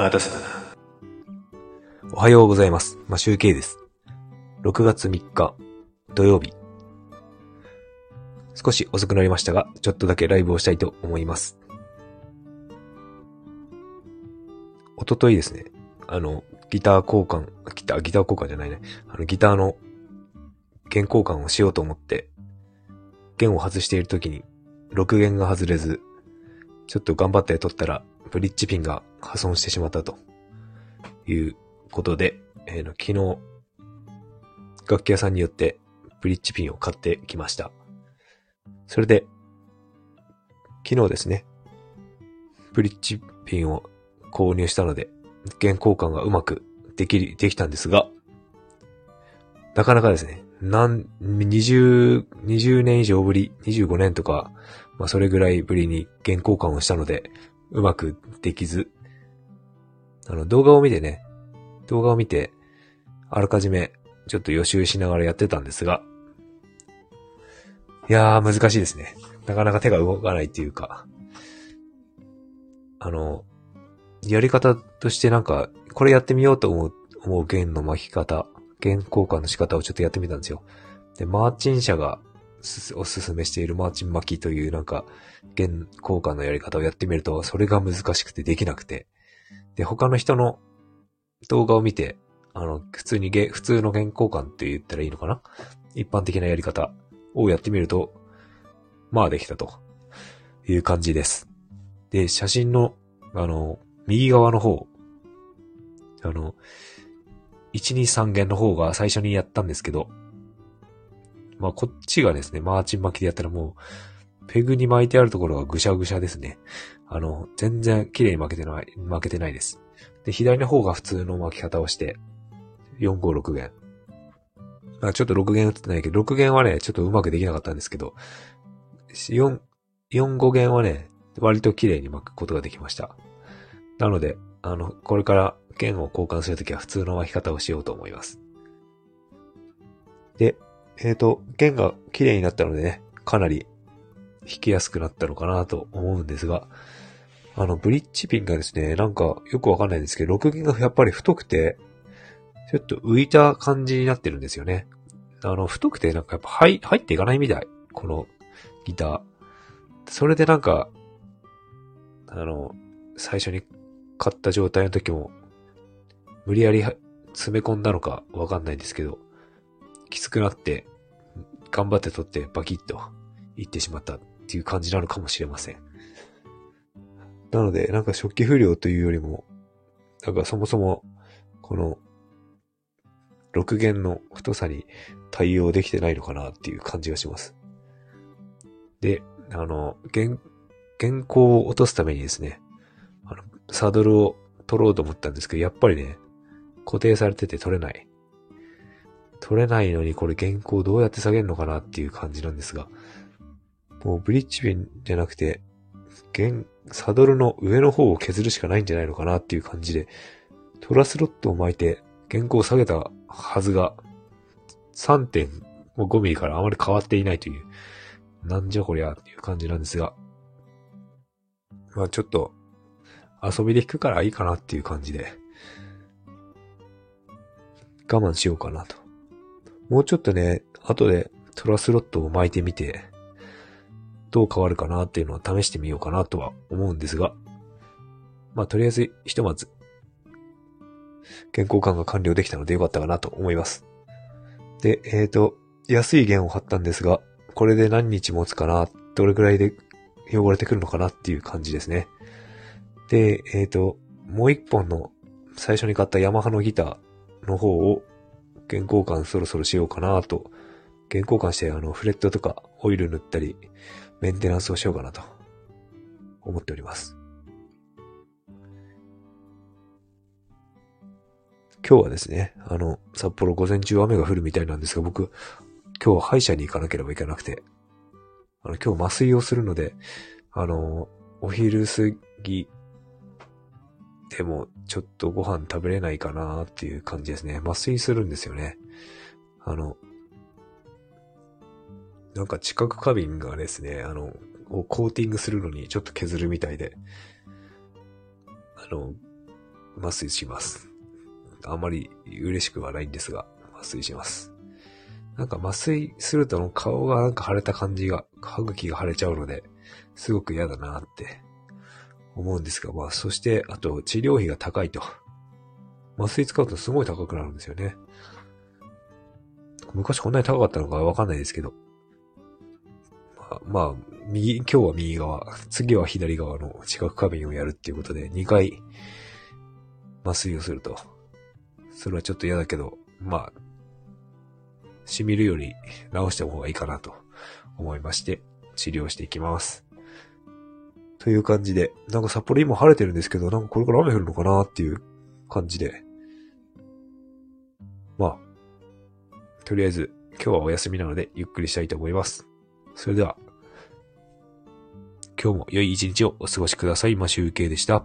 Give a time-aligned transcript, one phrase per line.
[0.00, 0.46] 待たせたな。
[2.14, 2.96] おはようございます。
[3.06, 3.78] まあ、集計です。
[4.62, 5.54] 6月3日、
[6.14, 6.54] 土曜日。
[8.54, 11.58] 少し遅くなりましたが、ちょっとだけライブをしたいと思います。
[14.96, 15.66] おとといですね、
[16.06, 18.80] あの、ギター交換、ギター、ギター交換じゃないね。
[19.06, 19.76] あの、ギターの
[20.88, 22.30] 弦交換をしようと思って、
[23.36, 24.44] 弦を外している時に、
[24.94, 26.00] 6弦が外れず、
[26.86, 30.16] ちょっと頑張って取ったら、ブリッジピンが破損してしまったと
[31.26, 31.56] いう
[31.90, 33.38] ことで、えーの昨日、
[34.88, 35.78] 楽器屋さんによって
[36.20, 37.70] ブリッジピンを買ってきました。
[38.86, 39.24] それで、
[40.88, 41.44] 昨日ですね、
[42.72, 43.84] ブリッジピンを
[44.32, 45.08] 購入したので、
[45.58, 46.62] 弦交換がうまく
[46.96, 48.08] できる、できたんですが、
[49.74, 54.52] なかなかですね、なん、20、20年以上ぶり、25年とか、
[54.98, 57.30] まあそれぐらいぶりに弦交換をしたので、
[57.72, 58.90] うまくできず、
[60.28, 61.22] あの動画を見てね、
[61.86, 62.52] 動画を見て、
[63.30, 63.92] あらかじめ
[64.28, 66.02] ちょっと予習しながらやってたんですが、
[68.08, 69.14] いやー難しいですね。
[69.46, 71.06] なかなか手が動かないっていうか、
[72.98, 73.44] あの、
[74.22, 76.92] やり方としてなんか、これやってみようと思う、
[77.24, 78.46] 思う弦の巻き方、
[78.80, 80.62] 弦交換の仕方をちょっとやってみたんですよ。
[81.16, 82.20] で、マーチン社が
[82.94, 85.04] おすすめしているマーチン巻きというなんか、
[85.54, 89.06] 弦交換のやり方をやってみると、それが難しくてできなくて。
[89.76, 90.58] で、他の人の
[91.48, 92.16] 動画を見て、
[92.52, 95.40] あの、普通に弦、普通の弦交換って言ったらいいのかな？
[95.94, 96.92] 一般的なやり方
[97.34, 98.12] をやってみると、
[99.10, 99.72] まあできたと
[100.66, 101.48] いう感じです。
[102.10, 102.94] で、写真の、
[103.34, 104.86] あの、右側の方、
[106.22, 106.54] あの、
[107.72, 110.08] 1、2、3弦の方が最初にやったんですけど、
[111.60, 113.76] まあこっちがですね、マーチン巻きでやったらも
[114.42, 116.58] う、ペグに巻いてあるところがぐしゃぐしゃですね。
[117.06, 119.80] あの、全然綺麗に巻けてない、巻けてないです。
[120.24, 122.16] で、左の方が普通の巻き方をして、
[122.98, 123.70] 4、5、6弦。
[125.00, 128.14] まあちょっと6弦打ってないけど、6弦はね、ちょっとうまくできなかったんですけど、
[129.12, 129.60] 4、
[130.12, 133.14] 4、5弦はね、割と綺麗に巻くことができました。
[133.98, 138.40] なので、あの、これから弦を交換するときは普通の巻き方をしようと思います。
[140.36, 140.56] で、
[141.02, 143.66] えっ、と、弦が綺麗になったのでね、かなり
[144.40, 146.66] 弾きやすくなったのかなと思うんですが、
[147.56, 151.78] あの、ブリッジピンがですね、なんかよくわかんないんですけど、6弦がやっぱり太くて、
[152.70, 154.86] ちょっと浮いた感じになってるんですよね。
[155.42, 157.66] あの、太くてなんかやっぱ入入っていかないみたい。
[157.92, 158.26] この
[158.84, 159.20] ギター。
[160.08, 160.88] それでなんか、
[162.28, 162.74] あの、
[163.16, 163.62] 最初に
[164.18, 165.30] 買った状態の時も、
[166.46, 166.84] 無理やり
[167.32, 169.18] 詰め込んだのかわかんないんですけど、
[170.10, 170.86] きつくなって、
[171.70, 173.00] 頑張って取ってバキッと
[173.56, 175.76] いってしまったっていう感じなのかもしれません。
[177.50, 179.44] なので、なんか初期不良というよりも、
[180.24, 181.02] なんかそもそも、
[181.62, 181.98] この、
[183.52, 184.86] 6弦の太さに
[185.32, 187.56] 対応できてないのかなっていう感じがします。
[189.00, 190.36] で、あの、原、
[191.00, 192.60] 原稿を落とすためにですね、
[193.24, 196.18] あの、サドルを取ろうと思ったんですけど、やっぱりね、
[196.84, 198.06] 固定されてて取れない。
[199.40, 202.88] 取れないのにこれ原稿どうやって下げるのかなっていう感じなんですが、
[204.04, 205.60] もうブリッジピンじゃなくて、
[206.34, 210.08] 原、サドルの上の方を削るしかないんじゃないのかなっていう感じで、
[210.80, 213.94] トラスロットを巻いて原稿を下げたはずが、
[214.94, 217.64] 3.5ミリからあまり変わっていないという、
[218.44, 220.14] なんじゃこりゃっていう感じなんですが、
[221.94, 222.52] まあちょっと、
[223.42, 225.32] 遊びで弾くからいいかなっていう感じで、
[228.12, 228.99] 我慢しようかなと。
[229.90, 233.04] もうちょっとね、後でトラスロットを巻いてみて、
[234.30, 237.34] どう変わるかなっていうのを試してみようかなとは思うんですが、
[238.54, 239.68] まあとりあえずひとまず、
[241.52, 243.84] 健康感が完了できたのでよかったかなと思います。
[244.80, 245.54] で、えっ、と、
[245.88, 247.20] 安い弦を貼ったんですが、
[247.54, 249.72] これで何日持つかな、どれくらいで
[250.32, 252.06] 汚れてくるのかなっていう感じですね。
[253.08, 253.96] で、えっ、と、
[254.28, 255.10] もう一本の
[255.56, 258.04] 最初に買ったヤマハのギターの方を
[258.70, 260.50] 弦交換そろそろしようかなと、
[261.08, 263.56] 弦交換してあのフレットとかオイル塗ったり、
[264.20, 265.40] メンテナンスをしようかなと。
[266.42, 267.16] 思っております。
[271.86, 275.32] 今日はですね、あの、札幌午前中雨が降るみたいなんですが、僕、
[276.02, 277.62] 今日は歯医者に行かなければいけなくて、
[278.62, 279.94] あの、今日麻酔をするので、
[280.52, 281.08] あの、
[281.40, 282.02] お昼過
[282.42, 282.68] ぎ
[284.30, 287.60] でもちょっとご飯食べれないかなっていう感じですね。
[287.64, 288.78] 麻酔するんですよね。
[289.64, 289.96] あの、
[292.34, 294.32] なんか知覚過敏がですね、あの、
[294.70, 296.96] をコーティングするのにちょっと削るみたいで、
[298.76, 299.14] あの、
[299.98, 300.88] 麻酔します。
[301.64, 304.52] あんまり嬉しくはないんですが、麻酔します。
[305.36, 309.64] なんか麻酔すると顔がなんか腫れた感じが、歯茎が腫れちゃうので、
[310.14, 311.42] すごく嫌だなって
[312.36, 315.02] 思うんですが、まあそして、あと治療費が高いと。
[316.18, 317.96] 麻酔使うとすごい高くなるんですよね。
[319.94, 321.72] 昔こんなに高かったのかわかんないですけど。
[323.36, 323.94] まあ、まあ、
[324.26, 328.80] 右、今日は右側、次は左側の知覚過敏をやるっていうことで、2回
[330.24, 330.96] 麻酔をすると。
[331.92, 333.52] それはちょっと嫌だけど、まあ、
[335.04, 335.74] 染みるより
[336.12, 337.14] 治した方がいいかなと
[337.76, 338.40] 思いまして、
[338.76, 339.89] 治療していきます。
[341.20, 345.00] という感じで、なんか札幌今晴れてるんですけど、なんかこれから雨降るのかなっていう
[345.48, 346.02] 感じで。
[348.18, 348.38] まあ、
[349.64, 352.46] とりあえず今日はお休みなのでゆっくりしたいと思います。
[352.94, 353.36] それでは、
[355.42, 357.16] 今日も良い一日をお過ごしください。
[357.16, 358.04] マシュウケイでした。